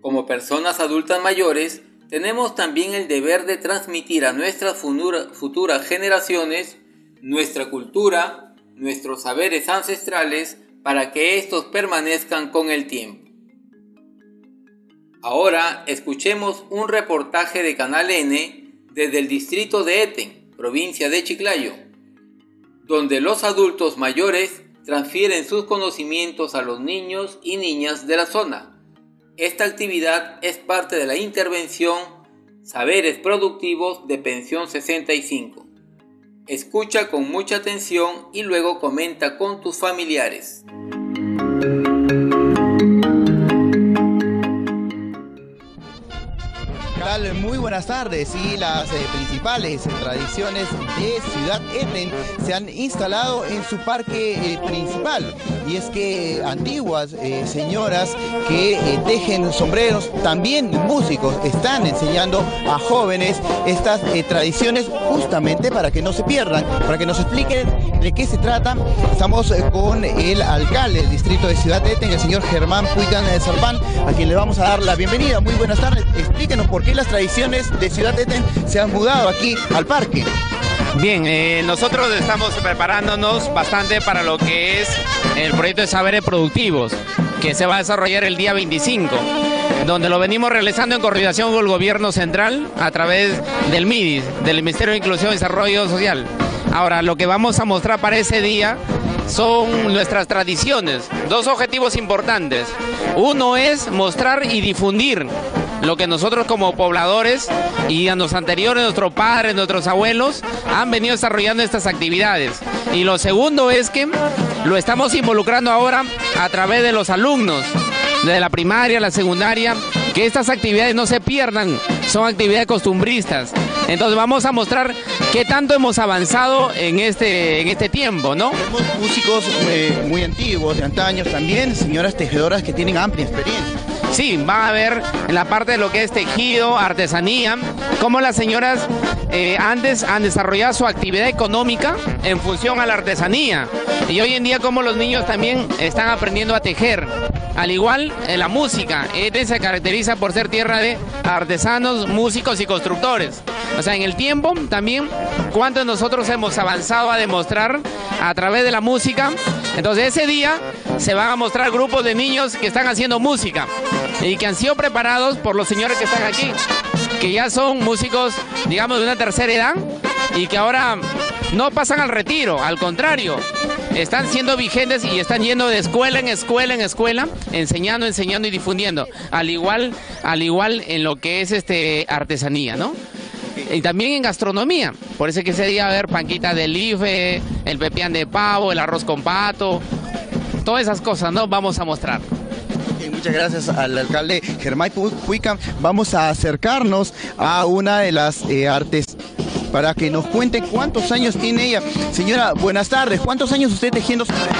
Como 0.00 0.26
personas 0.26 0.80
adultas 0.80 1.22
mayores, 1.22 1.82
tenemos 2.08 2.54
también 2.54 2.94
el 2.94 3.08
deber 3.08 3.46
de 3.46 3.56
transmitir 3.56 4.24
a 4.24 4.32
nuestras 4.32 4.76
futuras 4.76 5.86
generaciones 5.86 6.78
nuestra 7.20 7.70
cultura, 7.70 8.54
nuestros 8.74 9.22
saberes 9.22 9.68
ancestrales, 9.68 10.58
para 10.82 11.10
que 11.12 11.38
estos 11.38 11.64
permanezcan 11.64 12.50
con 12.50 12.70
el 12.70 12.86
tiempo. 12.86 13.30
Ahora 15.22 15.84
escuchemos 15.86 16.66
un 16.68 16.88
reportaje 16.88 17.62
de 17.62 17.76
Canal 17.76 18.10
N 18.10 18.74
desde 18.92 19.18
el 19.18 19.26
distrito 19.26 19.84
de 19.84 20.02
Eten, 20.02 20.50
provincia 20.54 21.08
de 21.08 21.24
Chiclayo, 21.24 21.72
donde 22.86 23.20
los 23.20 23.44
adultos 23.44 23.98
mayores 23.98 24.62
transfieren 24.84 25.46
sus 25.46 25.64
conocimientos 25.64 26.54
a 26.54 26.62
los 26.62 26.80
niños 26.80 27.38
y 27.42 27.56
niñas 27.56 28.06
de 28.06 28.16
la 28.16 28.26
zona. 28.26 28.78
Esta 29.36 29.64
actividad 29.64 30.38
es 30.42 30.58
parte 30.58 30.96
de 30.96 31.06
la 31.06 31.16
intervención 31.16 31.98
Saberes 32.62 33.18
Productivos 33.18 34.06
de 34.06 34.18
Pensión 34.18 34.68
65. 34.68 35.66
Escucha 36.46 37.10
con 37.10 37.30
mucha 37.30 37.56
atención 37.56 38.28
y 38.32 38.42
luego 38.42 38.78
comenta 38.78 39.38
con 39.38 39.60
tus 39.60 39.78
familiares. 39.78 40.64
Buenas 47.64 47.86
tardes 47.86 48.30
y 48.34 48.58
las 48.58 48.92
eh, 48.92 49.06
principales 49.14 49.84
tradiciones 50.02 50.68
de 50.98 51.18
Ciudad 51.32 51.62
Eten 51.74 52.12
se 52.44 52.52
han 52.52 52.68
instalado 52.68 53.42
en 53.46 53.64
su 53.64 53.78
parque 53.78 54.34
eh, 54.34 54.58
principal 54.66 55.34
y 55.66 55.76
es 55.76 55.84
que 55.84 56.42
antiguas 56.44 57.14
eh, 57.14 57.46
señoras 57.46 58.14
que 58.48 59.00
tejen 59.06 59.50
sombreros, 59.50 60.10
también 60.22 60.72
músicos, 60.86 61.34
están 61.42 61.86
enseñando 61.86 62.44
a 62.68 62.78
jóvenes 62.78 63.40
estas 63.64 64.02
tradiciones 64.28 64.84
justamente 65.08 65.70
para 65.70 65.90
que 65.90 66.02
no 66.02 66.12
se 66.12 66.22
pierdan, 66.24 66.64
para 66.80 66.98
que 66.98 67.06
nos 67.06 67.18
expliquen 67.18 67.66
de 67.98 68.12
qué 68.12 68.26
se 68.26 68.36
trata. 68.36 68.76
Estamos 69.10 69.50
con 69.72 70.04
el 70.04 70.42
alcalde 70.42 71.00
del 71.00 71.10
distrito 71.10 71.46
de 71.46 71.56
Ciudad 71.56 71.86
Eten, 71.86 72.12
el 72.12 72.20
señor 72.20 72.42
Germán 72.42 72.84
Puigan 72.94 73.24
Zarpán, 73.40 73.78
a 74.06 74.12
quien 74.12 74.28
le 74.28 74.34
vamos 74.34 74.58
a 74.58 74.64
dar 74.64 74.82
la 74.82 74.96
bienvenida. 74.96 75.40
Muy 75.40 75.54
buenas 75.54 75.80
tardes. 75.80 76.04
Explíquenos 76.18 76.66
por 76.66 76.84
qué 76.84 76.94
las 76.94 77.06
tradiciones 77.06 77.53
de 77.54 77.88
Ciudad 77.88 78.18
Eten 78.18 78.42
se 78.66 78.80
han 78.80 78.90
mudado 78.90 79.28
aquí 79.28 79.54
al 79.76 79.86
parque. 79.86 80.24
Bien, 81.00 81.24
eh, 81.24 81.62
nosotros 81.64 82.12
estamos 82.12 82.50
preparándonos 82.54 83.52
bastante 83.54 84.00
para 84.00 84.24
lo 84.24 84.38
que 84.38 84.82
es 84.82 84.88
el 85.36 85.52
proyecto 85.52 85.82
de 85.82 85.86
saberes 85.86 86.24
productivos, 86.24 86.92
que 87.40 87.54
se 87.54 87.66
va 87.66 87.76
a 87.76 87.78
desarrollar 87.78 88.24
el 88.24 88.36
día 88.36 88.54
25, 88.54 89.14
donde 89.86 90.08
lo 90.08 90.18
venimos 90.18 90.50
realizando 90.50 90.96
en 90.96 91.00
coordinación 91.00 91.52
con 91.52 91.60
el 91.60 91.68
gobierno 91.68 92.10
central 92.10 92.66
a 92.80 92.90
través 92.90 93.40
del 93.70 93.86
MIDIS, 93.86 94.24
del 94.44 94.64
Ministerio 94.64 94.90
de 94.90 94.98
Inclusión 94.98 95.30
y 95.30 95.34
Desarrollo 95.34 95.88
Social. 95.88 96.26
Ahora, 96.72 97.02
lo 97.02 97.14
que 97.14 97.26
vamos 97.26 97.60
a 97.60 97.64
mostrar 97.64 98.00
para 98.00 98.18
ese 98.18 98.42
día 98.42 98.76
son 99.28 99.92
nuestras 99.92 100.26
tradiciones. 100.26 101.08
Dos 101.28 101.46
objetivos 101.46 101.94
importantes. 101.94 102.66
Uno 103.14 103.56
es 103.56 103.92
mostrar 103.92 104.44
y 104.44 104.60
difundir 104.60 105.28
lo 105.84 105.96
que 105.96 106.06
nosotros 106.06 106.46
como 106.46 106.74
pobladores 106.74 107.48
y 107.88 108.08
a 108.08 108.16
los 108.16 108.32
anteriores, 108.32 108.82
nuestros 108.82 109.12
padres, 109.12 109.54
nuestros 109.54 109.86
abuelos, 109.86 110.42
han 110.72 110.90
venido 110.90 111.12
desarrollando 111.12 111.62
estas 111.62 111.86
actividades. 111.86 112.60
Y 112.92 113.04
lo 113.04 113.18
segundo 113.18 113.70
es 113.70 113.90
que 113.90 114.08
lo 114.64 114.76
estamos 114.76 115.14
involucrando 115.14 115.70
ahora 115.70 116.04
a 116.40 116.48
través 116.48 116.82
de 116.82 116.92
los 116.92 117.10
alumnos, 117.10 117.64
de 118.24 118.40
la 118.40 118.48
primaria, 118.48 119.00
la 119.00 119.10
secundaria, 119.10 119.74
que 120.14 120.26
estas 120.26 120.48
actividades 120.48 120.94
no 120.94 121.06
se 121.06 121.20
pierdan, 121.20 121.78
son 122.08 122.26
actividades 122.26 122.66
costumbristas. 122.66 123.52
Entonces 123.88 124.16
vamos 124.16 124.46
a 124.46 124.52
mostrar 124.52 124.94
qué 125.32 125.44
tanto 125.44 125.74
hemos 125.74 125.98
avanzado 125.98 126.72
en 126.74 127.00
este, 127.00 127.60
en 127.60 127.68
este 127.68 127.88
tiempo, 127.88 128.34
¿no? 128.34 128.50
Tenemos 128.50 128.82
músicos 129.00 129.44
eh, 129.68 130.06
muy 130.08 130.22
antiguos, 130.22 130.78
de 130.78 130.84
antaños 130.84 131.28
también, 131.28 131.74
señoras 131.76 132.16
tejedoras 132.16 132.62
que 132.62 132.72
tienen 132.72 132.96
amplia 132.96 133.26
experiencia. 133.26 133.83
Sí, 134.14 134.36
van 134.36 134.68
a 134.68 134.70
ver 134.70 135.02
en 135.26 135.34
la 135.34 135.44
parte 135.44 135.72
de 135.72 135.78
lo 135.78 135.90
que 135.90 136.04
es 136.04 136.12
tejido, 136.12 136.78
artesanía, 136.78 137.56
cómo 138.00 138.20
las 138.20 138.36
señoras 138.36 138.86
eh, 139.32 139.56
antes 139.58 140.04
han 140.04 140.22
desarrollado 140.22 140.72
su 140.72 140.86
actividad 140.86 141.26
económica 141.26 141.96
en 142.22 142.38
función 142.38 142.78
a 142.78 142.86
la 142.86 142.94
artesanía. 142.94 143.66
Y 144.08 144.20
hoy 144.20 144.34
en 144.34 144.44
día 144.44 144.60
como 144.60 144.82
los 144.82 144.96
niños 144.96 145.26
también 145.26 145.66
están 145.80 146.10
aprendiendo 146.10 146.54
a 146.54 146.60
tejer. 146.60 147.08
Al 147.56 147.72
igual 147.72 148.12
en 148.28 148.38
la 148.38 148.46
música, 148.46 149.08
Eden 149.16 149.48
se 149.48 149.58
caracteriza 149.58 150.14
por 150.14 150.32
ser 150.32 150.48
tierra 150.48 150.78
de 150.78 150.96
artesanos, 151.24 152.06
músicos 152.06 152.60
y 152.60 152.66
constructores. 152.66 153.42
O 153.76 153.82
sea, 153.82 153.96
en 153.96 154.02
el 154.02 154.14
tiempo 154.14 154.54
también 154.68 155.08
cuánto 155.52 155.84
nosotros 155.84 156.28
hemos 156.28 156.56
avanzado 156.56 157.10
a 157.10 157.16
demostrar 157.16 157.80
a 158.22 158.32
través 158.34 158.62
de 158.62 158.70
la 158.70 158.80
música. 158.80 159.32
Entonces 159.76 160.16
ese 160.16 160.26
día 160.26 160.60
se 160.98 161.14
van 161.14 161.30
a 161.30 161.36
mostrar 161.36 161.70
grupos 161.70 162.04
de 162.04 162.14
niños 162.14 162.56
que 162.56 162.66
están 162.66 162.86
haciendo 162.86 163.18
música 163.18 163.66
y 164.22 164.36
que 164.36 164.46
han 164.46 164.54
sido 164.54 164.76
preparados 164.76 165.36
por 165.38 165.56
los 165.56 165.68
señores 165.68 165.98
que 165.98 166.04
están 166.04 166.22
aquí, 166.22 166.50
que 167.20 167.32
ya 167.32 167.50
son 167.50 167.78
músicos, 167.78 168.34
digamos, 168.66 168.98
de 168.98 169.04
una 169.04 169.16
tercera 169.16 169.52
edad 169.52 169.74
y 170.36 170.46
que 170.46 170.56
ahora 170.56 170.96
no 171.52 171.70
pasan 171.70 172.00
al 172.00 172.08
retiro, 172.08 172.62
al 172.62 172.78
contrario, 172.78 173.36
están 173.94 174.28
siendo 174.28 174.56
vigentes 174.56 175.04
y 175.04 175.18
están 175.18 175.42
yendo 175.42 175.68
de 175.68 175.78
escuela 175.78 176.18
en 176.18 176.28
escuela 176.28 176.74
en 176.74 176.80
escuela, 176.80 177.28
enseñando, 177.52 178.06
enseñando 178.06 178.48
y 178.48 178.50
difundiendo, 178.50 179.06
al 179.30 179.50
igual, 179.50 179.92
al 180.22 180.42
igual 180.42 180.82
en 180.86 181.04
lo 181.04 181.16
que 181.16 181.40
es 181.40 181.52
este 181.52 182.06
artesanía, 182.08 182.76
¿no? 182.76 182.94
Y 183.72 183.80
también 183.80 184.12
en 184.12 184.22
gastronomía. 184.22 184.92
Por 185.18 185.28
eso 185.28 185.42
que 185.42 185.50
ese 185.50 185.66
día 185.66 185.84
va 185.84 185.90
a 185.90 185.92
haber 185.92 186.08
panquita 186.08 186.54
de 186.54 186.68
life, 186.68 187.42
el 187.64 187.78
pepián 187.78 188.12
de 188.12 188.26
pavo, 188.26 188.72
el 188.72 188.78
arroz 188.78 189.04
con 189.04 189.22
pato, 189.22 189.80
todas 190.64 190.82
esas 190.82 191.00
cosas, 191.00 191.32
¿no? 191.32 191.46
Vamos 191.46 191.78
a 191.78 191.84
mostrar. 191.84 192.20
muchas 193.10 193.32
gracias 193.32 193.68
al 193.68 193.96
alcalde 193.98 194.40
Germán 194.60 194.90
Puica. 195.26 195.58
Vamos 195.80 196.14
a 196.14 196.30
acercarnos 196.30 197.14
a 197.38 197.66
una 197.66 198.00
de 198.00 198.12
las 198.12 198.42
eh, 198.48 198.68
artes 198.68 199.16
para 199.74 199.92
que 199.92 200.08
nos 200.08 200.26
cuente 200.26 200.62
cuántos 200.62 201.10
años 201.10 201.36
tiene 201.36 201.66
ella. 201.66 201.82
Señora, 202.12 202.52
buenas 202.52 202.88
tardes. 202.88 203.20
¿Cuántos 203.20 203.50
años 203.50 203.72
usted 203.72 203.90
tejiendo 203.90 204.24
sombrero? 204.24 204.54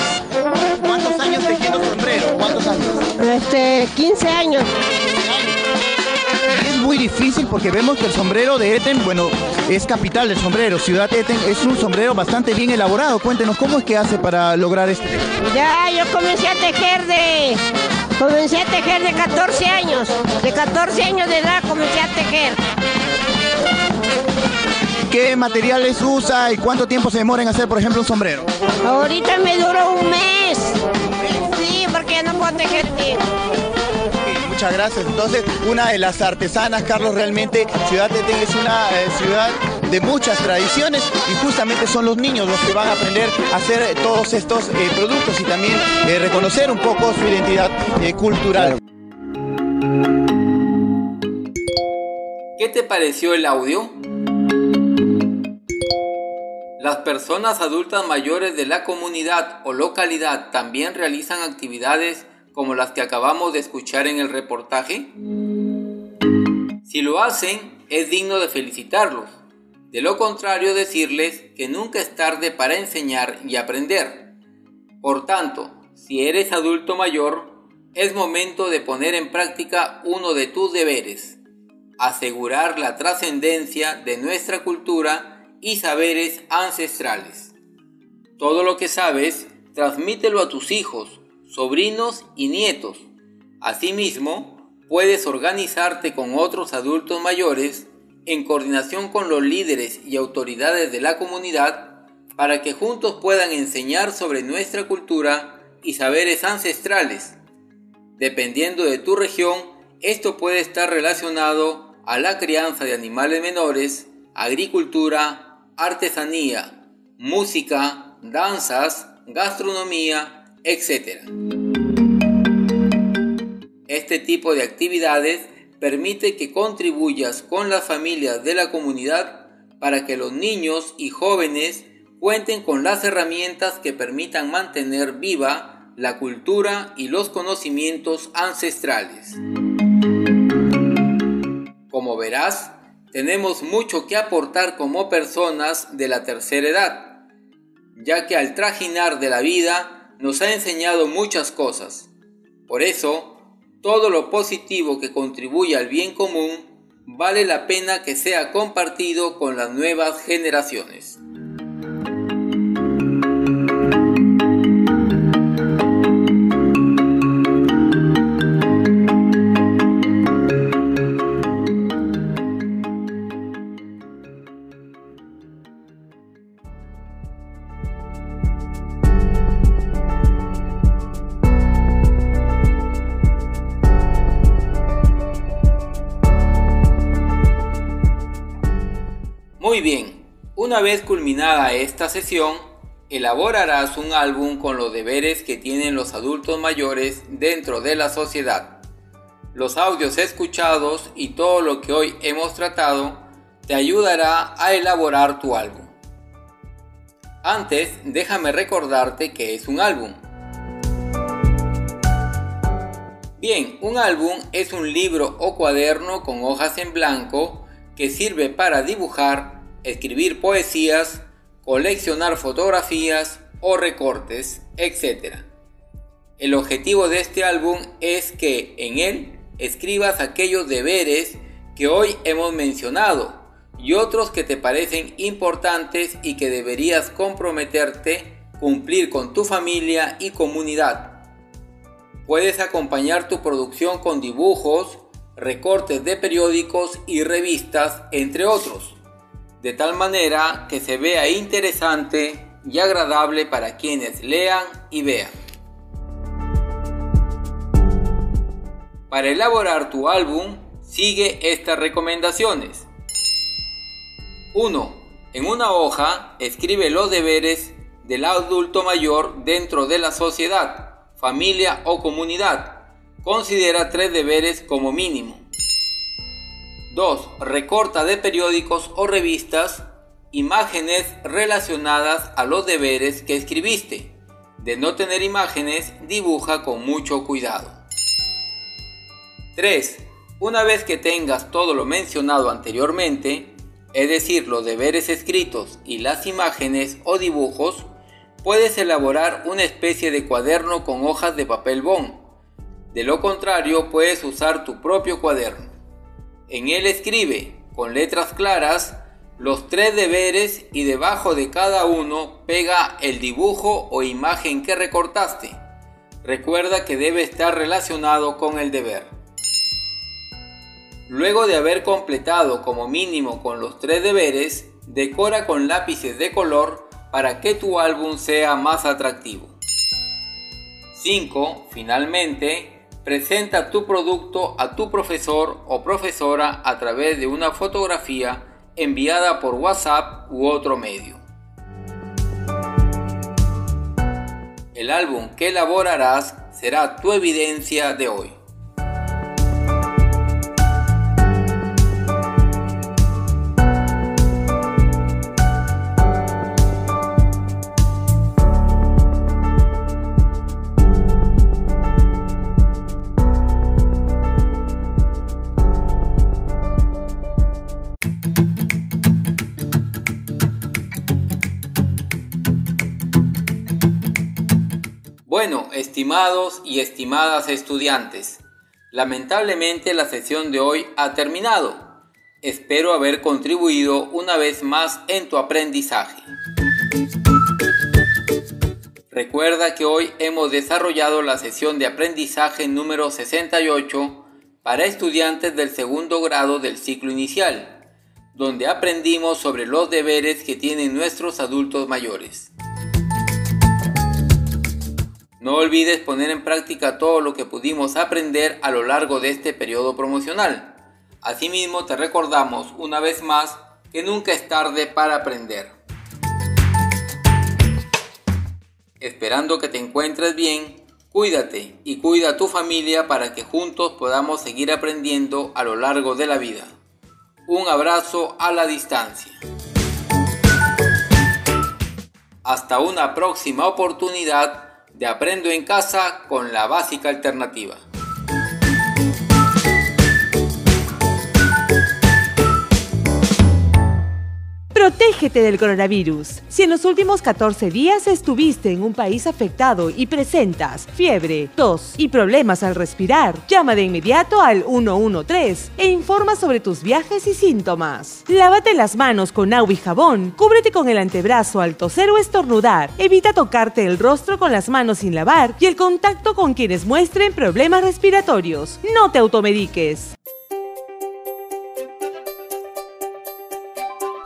¿Cuántos 0.81 1.21
años 1.21 1.47
tejiendo 1.47 1.85
sombrero? 1.85 2.37
¿Cuántos 2.37 2.67
años? 2.67 2.87
Este, 3.21 3.89
15 3.95 4.29
años. 4.29 4.65
Muy 6.85 6.99
difícil 6.99 7.47
porque 7.47 7.71
vemos 7.71 7.97
que 7.97 8.05
el 8.05 8.13
sombrero 8.13 8.59
de 8.59 8.77
Eten, 8.77 9.03
bueno, 9.07 9.31
es 9.71 9.87
capital 9.87 10.29
del 10.29 10.37
sombrero. 10.37 10.79
Ciudad 10.79 11.11
Eten 11.11 11.39
es 11.49 11.65
un 11.65 11.79
sombrero 11.79 12.15
bastante 12.15 12.53
bien 12.53 12.69
elaborado. 12.71 13.19
Cuéntenos, 13.21 13.57
¿cómo 13.57 13.79
es 13.79 13.85
que 13.85 13.97
hace 13.97 14.19
para 14.19 14.55
lograr 14.55 14.91
este? 14.91 15.19
Ya, 15.55 15.91
yo 15.91 16.05
comencé 16.13 16.47
a 16.47 16.55
tejer 16.55 17.07
de... 17.07 17.57
Comencé 18.19 18.61
a 18.61 18.67
tejer 18.67 19.03
de 19.03 19.15
14 19.15 19.65
años. 19.65 20.09
De 20.43 20.53
14 20.53 21.03
años 21.05 21.27
de 21.31 21.39
edad 21.39 21.63
comencé 21.67 22.01
a 22.01 22.09
tejer. 22.09 22.53
¿Qué 25.11 25.37
materiales 25.37 26.03
usa 26.03 26.53
y 26.53 26.59
cuánto 26.59 26.87
tiempo 26.87 27.11
se 27.11 27.17
demora 27.17 27.43
en 27.43 27.49
hacer, 27.49 27.67
por 27.67 27.79
ejemplo, 27.79 28.03
un 28.03 28.07
sombrero? 28.07 28.45
Ahorita 28.87 29.39
me 29.39 29.57
duró 29.57 29.93
un 29.93 30.11
mes. 30.11 30.59
Sí, 31.59 31.87
porque 31.91 32.23
no 32.23 32.35
puedo 32.35 32.53
tejer 32.53 32.87
tiempo. 32.97 33.25
Muchas 34.55 34.73
gracias. 34.73 35.05
Entonces, 35.05 35.45
una 35.69 35.91
de 35.91 35.99
las 35.99 36.23
artesanas, 36.23 36.85
Carlos, 36.85 37.13
realmente 37.13 37.67
Ciudad 37.89 38.09
Tetén 38.09 38.37
es 38.37 38.55
una 38.55 38.89
eh, 38.89 39.09
ciudad 39.19 39.51
de 39.91 40.01
muchas 40.01 40.39
tradiciones 40.39 41.03
y 41.29 41.35
justamente 41.45 41.89
son 41.89 42.05
los 42.05 42.17
niños 42.17 42.49
los 42.49 42.61
que 42.61 42.73
van 42.73 42.87
a 42.87 42.93
aprender 42.93 43.29
a 43.53 43.57
hacer 43.57 43.97
todos 43.97 44.33
estos 44.33 44.69
eh, 44.69 44.91
productos 44.95 45.41
y 45.41 45.43
también 45.43 45.75
eh, 46.07 46.21
reconocer 46.21 46.71
un 46.71 46.79
poco 46.79 47.13
su 47.15 47.27
identidad 47.27 47.69
cultural. 48.17 48.79
¿Qué 52.57 52.69
te 52.69 52.85
pareció 52.85 53.35
el 53.35 53.47
audio? 53.47 53.91
Las 56.79 56.99
personas 56.99 57.61
adultas 57.61 58.07
mayores 58.07 58.57
de 58.57 58.67
la 58.67 58.85
comunidad 58.85 59.63
o 59.65 59.73
localidad 59.73 60.53
también 60.53 60.95
realizan 60.95 61.43
actividades 61.43 62.25
como 62.55 62.75
las 62.75 62.93
que 62.93 63.03
acabamos 63.03 63.53
de 63.53 63.59
escuchar 63.59 64.07
en 64.07 64.21
el 64.21 64.31
reportaje? 64.31 65.09
Si 66.85 67.03
lo 67.03 67.23
hacen, 67.23 67.85
es 67.91 68.09
digno 68.09 68.39
de 68.39 68.49
felicitarlos. 68.49 69.29
De 69.91 70.01
lo 70.01 70.17
contrario, 70.17 70.75
decirles 70.75 71.43
que 71.57 71.69
nunca 71.69 72.01
es 72.01 72.15
tarde 72.15 72.51
para 72.53 72.77
enseñar 72.77 73.41
y 73.47 73.57
aprender. 73.57 74.35
Por 75.03 75.27
tanto, 75.27 75.73
si 75.95 76.27
eres 76.27 76.53
adulto 76.53 76.97
mayor, 76.97 77.53
es 77.95 78.15
momento 78.15 78.71
de 78.71 78.81
poner 78.81 79.15
en 79.15 79.31
práctica 79.31 80.01
uno 80.05 80.35
de 80.35 80.47
tus 80.47 80.73
deberes, 80.73 81.39
asegurar 81.99 82.79
la 82.79 82.97
trascendencia 82.97 83.95
de 84.05 84.17
nuestra 84.17 84.65
cultura 84.65 85.49
y 85.61 85.77
saberes 85.77 86.43
ancestrales. 86.51 87.55
Todo 88.39 88.63
lo 88.63 88.77
que 88.77 88.89
sabes, 88.89 89.47
transmítelo 89.75 90.41
a 90.41 90.49
tus 90.49 90.73
hijos, 90.73 91.21
sobrinos 91.55 92.25
y 92.35 92.49
nietos. 92.49 92.99
Asimismo, 93.61 94.73
puedes 94.89 95.27
organizarte 95.27 96.13
con 96.13 96.35
otros 96.35 96.73
adultos 96.73 97.21
mayores 97.23 97.87
en 98.27 98.45
coordinación 98.45 99.09
con 99.11 99.29
los 99.29 99.43
líderes 99.43 100.01
y 100.05 100.17
autoridades 100.17 100.91
de 100.91 101.01
la 101.01 101.17
comunidad 101.17 102.09
para 102.37 102.63
que 102.63 102.73
juntos 102.73 103.19
puedan 103.23 103.53
enseñar 103.53 104.11
sobre 104.11 104.43
nuestra 104.43 104.89
cultura 104.89 105.63
y 105.85 105.95
saberes 105.95 106.43
ancestrales. 106.43 107.35
Dependiendo 108.19 108.85
de 108.85 108.99
tu 108.99 109.15
región, 109.15 109.57
esto 110.01 110.37
puede 110.37 110.59
estar 110.59 110.91
relacionado 110.91 111.95
a 112.05 112.19
la 112.19 112.39
crianza 112.39 112.85
de 112.85 112.95
animales 112.95 113.41
menores, 113.41 114.09
agricultura, 114.35 115.61
artesanía, 115.77 116.85
música, 117.17 118.17
danzas, 118.23 119.07
gastronomía, 119.27 120.44
etc. 120.65 121.21
Este 123.87 124.19
tipo 124.19 124.55
de 124.55 124.63
actividades 124.63 125.41
permite 125.79 126.37
que 126.37 126.53
contribuyas 126.53 127.43
con 127.43 127.69
las 127.69 127.85
familias 127.85 128.43
de 128.43 128.55
la 128.55 128.71
comunidad 128.71 129.47
para 129.79 130.07
que 130.07 130.17
los 130.17 130.33
niños 130.33 130.95
y 130.97 131.11
jóvenes 131.11 131.85
cuenten 132.19 132.63
con 132.63 132.83
las 132.83 133.05
herramientas 133.05 133.75
que 133.81 133.93
permitan 133.93 134.51
mantener 134.51 135.13
viva 135.13 135.93
la 135.97 136.19
cultura 136.19 136.95
y 136.97 137.09
los 137.09 137.29
conocimientos 137.29 138.31
ancestrales. 138.33 139.35
Como 141.91 142.17
verás, 142.17 142.73
tenemos 143.13 143.63
mucho 143.63 144.07
que 144.07 144.17
aportar 144.17 144.77
como 144.77 145.09
personas 145.09 145.97
de 145.97 146.09
la 146.09 146.25
tercera 146.25 146.69
edad, 146.69 147.29
ya 147.97 148.27
que 148.27 148.37
al 148.37 148.55
trajinar 148.55 149.21
de 149.21 149.31
la 149.31 149.41
vida 149.41 150.04
nos 150.19 150.41
ha 150.43 150.53
enseñado 150.53 151.07
muchas 151.07 151.51
cosas. 151.51 152.09
Por 152.67 152.83
eso, 152.83 153.37
todo 153.83 154.11
lo 154.11 154.31
positivo 154.31 155.01
que 155.01 155.13
contribuye 155.13 155.77
al 155.77 155.89
bien 155.89 156.15
común 156.15 156.75
vale 157.07 157.45
la 157.45 157.67
pena 157.67 158.03
que 158.03 158.17
sea 158.17 158.53
compartido 158.53 159.39
con 159.39 159.57
las 159.57 159.71
nuevas 159.71 160.23
generaciones. 160.23 161.19
Culminada 191.35 191.73
esta 191.73 192.09
sesión, 192.09 192.57
elaborarás 193.11 193.97
un 193.97 194.13
álbum 194.13 194.61
con 194.61 194.77
los 194.77 194.93
deberes 194.93 195.43
que 195.43 195.57
tienen 195.57 195.97
los 195.97 196.15
adultos 196.15 196.61
mayores 196.61 197.25
dentro 197.29 197.81
de 197.81 197.97
la 197.97 198.09
sociedad. 198.09 198.79
Los 199.53 199.77
audios 199.77 200.17
escuchados 200.17 201.11
y 201.17 201.31
todo 201.31 201.61
lo 201.61 201.81
que 201.81 201.93
hoy 201.93 202.15
hemos 202.23 202.55
tratado 202.55 203.19
te 203.67 203.75
ayudará 203.75 204.55
a 204.57 204.75
elaborar 204.75 205.41
tu 205.41 205.57
álbum. 205.57 205.89
Antes, 207.43 207.91
déjame 208.05 208.53
recordarte 208.53 209.33
que 209.33 209.57
es 209.57 209.67
un 209.67 209.81
álbum. 209.81 210.15
Bien, 213.41 213.77
un 213.81 213.99
álbum 213.99 214.39
es 214.53 214.73
un 214.73 214.93
libro 214.93 215.35
o 215.41 215.57
cuaderno 215.57 216.23
con 216.23 216.45
hojas 216.45 216.79
en 216.79 216.93
blanco 216.93 217.67
que 217.97 218.09
sirve 218.09 218.51
para 218.51 218.83
dibujar, 218.83 219.54
escribir 219.85 220.41
poesías, 220.41 221.21
coleccionar 221.63 222.37
fotografías 222.37 223.41
o 223.61 223.77
recortes, 223.77 224.63
etc. 224.77 225.37
El 226.39 226.55
objetivo 226.55 227.09
de 227.09 227.21
este 227.21 227.45
álbum 227.45 227.79
es 228.01 228.33
que 228.33 228.75
en 228.79 228.99
él 228.99 229.39
escribas 229.59 230.21
aquellos 230.21 230.69
deberes 230.69 231.37
que 231.77 231.87
hoy 231.87 232.17
hemos 232.25 232.53
mencionado 232.53 233.41
y 233.79 233.93
otros 233.93 234.31
que 234.31 234.45
te 234.45 234.57
parecen 234.57 235.15
importantes 235.17 236.19
y 236.23 236.37
que 236.37 236.51
deberías 236.51 237.11
comprometerte 237.11 238.39
cumplir 238.59 239.11
con 239.11 239.35
tu 239.35 239.45
familia 239.45 240.17
y 240.19 240.31
comunidad. 240.31 241.23
Puedes 242.27 242.61
acompañar 242.61 243.29
tu 243.29 243.43
producción 243.43 243.99
con 243.99 244.21
dibujos, 244.21 244.99
recortes 245.37 246.05
de 246.05 246.17
periódicos 246.17 247.01
y 247.07 247.23
revistas, 247.23 248.03
entre 248.13 248.47
otros 248.47 248.94
de 249.65 249.73
tal 249.73 249.97
manera 249.97 250.67
que 250.69 250.79
se 250.79 250.99
vea 250.99 251.27
interesante 251.27 252.39
y 252.71 252.81
agradable 252.81 253.47
para 253.47 253.79
quienes 253.79 254.23
lean 254.23 254.63
y 254.91 255.01
vean. 255.01 255.31
Para 259.09 259.29
elaborar 259.29 259.89
tu 259.89 260.11
álbum, 260.11 260.59
sigue 260.83 261.51
estas 261.51 261.79
recomendaciones. 261.79 262.87
1. 264.53 264.95
En 265.33 265.47
una 265.47 265.73
hoja, 265.73 266.37
escribe 266.41 266.91
los 266.91 267.11
deberes 267.11 267.73
del 268.03 268.27
adulto 268.27 268.83
mayor 268.83 269.47
dentro 269.47 269.87
de 269.87 269.97
la 269.97 270.13
sociedad, 270.13 271.07
familia 271.17 271.81
o 271.87 272.03
comunidad. 272.03 272.83
Considera 273.23 273.89
tres 273.89 274.13
deberes 274.13 274.61
como 274.61 274.93
mínimo. 274.93 275.44
2. 276.95 277.29
Recorta 277.41 278.05
de 278.05 278.17
periódicos 278.17 278.93
o 278.95 279.09
revistas 279.09 279.83
imágenes 280.31 281.05
relacionadas 281.25 282.31
a 282.37 282.45
los 282.45 282.67
deberes 282.67 283.23
que 283.23 283.35
escribiste. 283.35 284.15
De 284.59 284.77
no 284.77 284.95
tener 284.95 285.21
imágenes, 285.23 285.93
dibuja 286.07 286.63
con 286.63 286.87
mucho 286.87 287.27
cuidado. 287.27 287.69
3. 289.57 289.99
Una 290.39 290.63
vez 290.63 290.85
que 290.85 290.97
tengas 290.97 291.51
todo 291.51 291.75
lo 291.75 291.85
mencionado 291.85 292.49
anteriormente, 292.49 293.57
es 293.93 294.09
decir, 294.09 294.47
los 294.47 294.65
deberes 294.65 295.09
escritos 295.09 295.81
y 295.85 295.99
las 295.99 296.29
imágenes 296.29 296.99
o 297.03 297.19
dibujos, 297.19 297.87
puedes 298.45 298.79
elaborar 298.79 299.43
una 299.47 299.65
especie 299.65 300.13
de 300.13 300.29
cuaderno 300.29 300.85
con 300.85 301.05
hojas 301.05 301.35
de 301.35 301.45
papel 301.45 301.83
bond. 301.83 302.15
De 302.93 303.03
lo 303.03 303.21
contrario, 303.21 303.91
puedes 303.91 304.23
usar 304.23 304.65
tu 304.65 304.81
propio 304.81 305.21
cuaderno. 305.21 305.64
En 306.55 306.69
él 306.69 306.87
escribe, 306.87 307.57
con 307.75 307.95
letras 307.95 308.33
claras, 308.33 308.97
los 309.39 309.69
tres 309.69 309.97
deberes 309.97 310.67
y 310.73 310.85
debajo 310.85 311.35
de 311.35 311.51
cada 311.51 311.85
uno 311.85 312.45
pega 312.47 312.97
el 313.01 313.19
dibujo 313.19 313.89
o 313.91 314.05
imagen 314.05 314.63
que 314.63 314.77
recortaste. 314.77 315.51
Recuerda 316.23 316.85
que 316.85 316.97
debe 316.97 317.23
estar 317.23 317.57
relacionado 317.57 318.39
con 318.39 318.61
el 318.61 318.71
deber. 318.71 319.09
Luego 321.09 321.49
de 321.49 321.57
haber 321.57 321.83
completado 321.83 322.63
como 322.63 322.87
mínimo 322.87 323.43
con 323.43 323.59
los 323.59 323.81
tres 323.81 324.05
deberes, 324.05 324.69
decora 324.87 325.47
con 325.47 325.67
lápices 325.67 326.19
de 326.19 326.31
color 326.31 326.89
para 327.11 327.41
que 327.41 327.57
tu 327.57 327.81
álbum 327.81 328.17
sea 328.17 328.55
más 328.55 328.85
atractivo. 328.85 329.49
5. 331.03 331.67
Finalmente, 331.73 332.74
Presenta 333.05 333.71
tu 333.71 333.85
producto 333.85 334.57
a 334.59 334.77
tu 334.77 334.91
profesor 334.91 335.59
o 335.67 335.85
profesora 335.85 336.63
a 336.65 336.79
través 336.79 337.21
de 337.21 337.27
una 337.27 337.53
fotografía 337.53 338.45
enviada 338.77 339.41
por 339.41 339.57
WhatsApp 339.57 340.33
u 340.33 340.47
otro 340.47 340.79
medio. 340.79 341.21
El 344.75 344.91
álbum 344.91 345.29
que 345.37 345.49
elaborarás 345.49 346.35
será 346.51 346.97
tu 346.97 347.13
evidencia 347.13 347.93
de 347.93 348.09
hoy. 348.09 348.33
Estimados 375.95 376.61
y 376.65 376.81
estimadas 376.81 377.49
estudiantes, 377.49 378.41
lamentablemente 378.91 379.95
la 379.95 380.07
sesión 380.07 380.51
de 380.51 380.59
hoy 380.59 380.87
ha 380.97 381.15
terminado. 381.15 382.03
Espero 382.43 382.95
haber 382.95 383.21
contribuido 383.21 384.11
una 384.11 384.37
vez 384.37 384.65
más 384.65 384.99
en 385.07 385.29
tu 385.29 385.37
aprendizaje. 385.37 386.21
Recuerda 389.13 389.77
que 389.77 389.85
hoy 389.85 390.11
hemos 390.19 390.51
desarrollado 390.51 391.23
la 391.23 391.39
sesión 391.39 391.79
de 391.79 391.87
aprendizaje 391.87 392.67
número 392.67 393.13
68 393.13 394.27
para 394.65 394.87
estudiantes 394.87 395.55
del 395.55 395.71
segundo 395.71 396.21
grado 396.23 396.59
del 396.59 396.77
ciclo 396.77 397.13
inicial, 397.13 397.89
donde 398.35 398.67
aprendimos 398.67 399.39
sobre 399.39 399.65
los 399.65 399.91
deberes 399.91 400.43
que 400.43 400.57
tienen 400.57 400.93
nuestros 400.93 401.39
adultos 401.39 401.87
mayores. 401.87 402.51
No 405.45 405.57
olvides 405.57 406.01
poner 406.01 406.31
en 406.31 406.43
práctica 406.43 406.97
todo 406.97 407.21
lo 407.21 407.35
que 407.35 407.45
pudimos 407.45 407.97
aprender 407.97 408.59
a 408.63 408.71
lo 408.71 408.83
largo 408.83 409.21
de 409.21 409.29
este 409.29 409.53
periodo 409.53 409.95
promocional. 409.95 410.75
Asimismo, 411.21 411.85
te 411.85 411.97
recordamos 411.97 412.73
una 412.79 412.99
vez 412.99 413.23
más 413.23 413.59
que 413.93 414.03
nunca 414.03 414.33
es 414.33 414.49
tarde 414.49 414.87
para 414.87 415.17
aprender. 415.17 415.71
Esperando 419.01 419.59
que 419.59 419.69
te 419.69 419.77
encuentres 419.77 420.35
bien, 420.35 420.83
cuídate 421.11 421.79
y 421.85 421.99
cuida 421.99 422.31
a 422.31 422.37
tu 422.39 422.49
familia 422.49 423.07
para 423.07 423.35
que 423.35 423.45
juntos 423.45 423.93
podamos 423.99 424.41
seguir 424.41 424.73
aprendiendo 424.73 425.53
a 425.55 425.63
lo 425.63 425.77
largo 425.77 426.15
de 426.15 426.27
la 426.27 426.39
vida. 426.39 426.65
Un 427.47 427.69
abrazo 427.69 428.35
a 428.39 428.51
la 428.51 428.67
distancia. 428.67 429.31
Hasta 432.43 432.79
una 432.79 433.15
próxima 433.15 433.67
oportunidad 433.67 434.64
de 434.95 435.07
Aprendo 435.07 435.51
en 435.51 435.65
Casa 435.65 436.23
con 436.29 436.53
la 436.53 436.67
básica 436.67 437.09
alternativa. 437.09 437.77
Del 445.25 445.59
coronavirus. 445.59 446.43
Si 446.49 446.65
en 446.65 446.71
los 446.71 446.85
últimos 446.85 447.23
14 447.23 447.71
días 447.71 448.07
estuviste 448.07 448.71
en 448.71 448.83
un 448.83 448.93
país 448.93 449.27
afectado 449.27 449.89
y 449.89 450.05
presentas 450.07 450.87
fiebre, 450.95 451.49
tos 451.57 451.95
y 451.97 452.09
problemas 452.09 452.63
al 452.63 452.75
respirar, 452.75 453.35
llama 453.49 453.75
de 453.75 453.85
inmediato 453.85 454.43
al 454.43 454.65
113 454.65 455.73
e 455.79 455.87
informa 455.87 456.37
sobre 456.37 456.61
tus 456.61 456.83
viajes 456.83 457.27
y 457.27 457.33
síntomas. 457.33 458.23
Lávate 458.29 458.75
las 458.75 458.97
manos 458.97 459.33
con 459.33 459.55
agua 459.55 459.73
y 459.73 459.77
jabón, 459.77 460.31
cúbrete 460.37 460.71
con 460.71 460.91
el 460.91 460.99
antebrazo 460.99 461.63
al 461.63 461.75
toser 461.75 462.11
o 462.11 462.19
estornudar, 462.19 462.91
evita 462.99 463.33
tocarte 463.33 463.87
el 463.87 463.99
rostro 463.99 464.39
con 464.39 464.53
las 464.53 464.69
manos 464.69 464.99
sin 464.99 465.15
lavar 465.15 465.57
y 465.59 465.65
el 465.65 465.75
contacto 465.75 466.35
con 466.35 466.53
quienes 466.53 466.85
muestren 466.85 467.33
problemas 467.33 467.83
respiratorios. 467.83 468.79
No 468.95 469.11
te 469.11 469.21
automediques. 469.21 470.15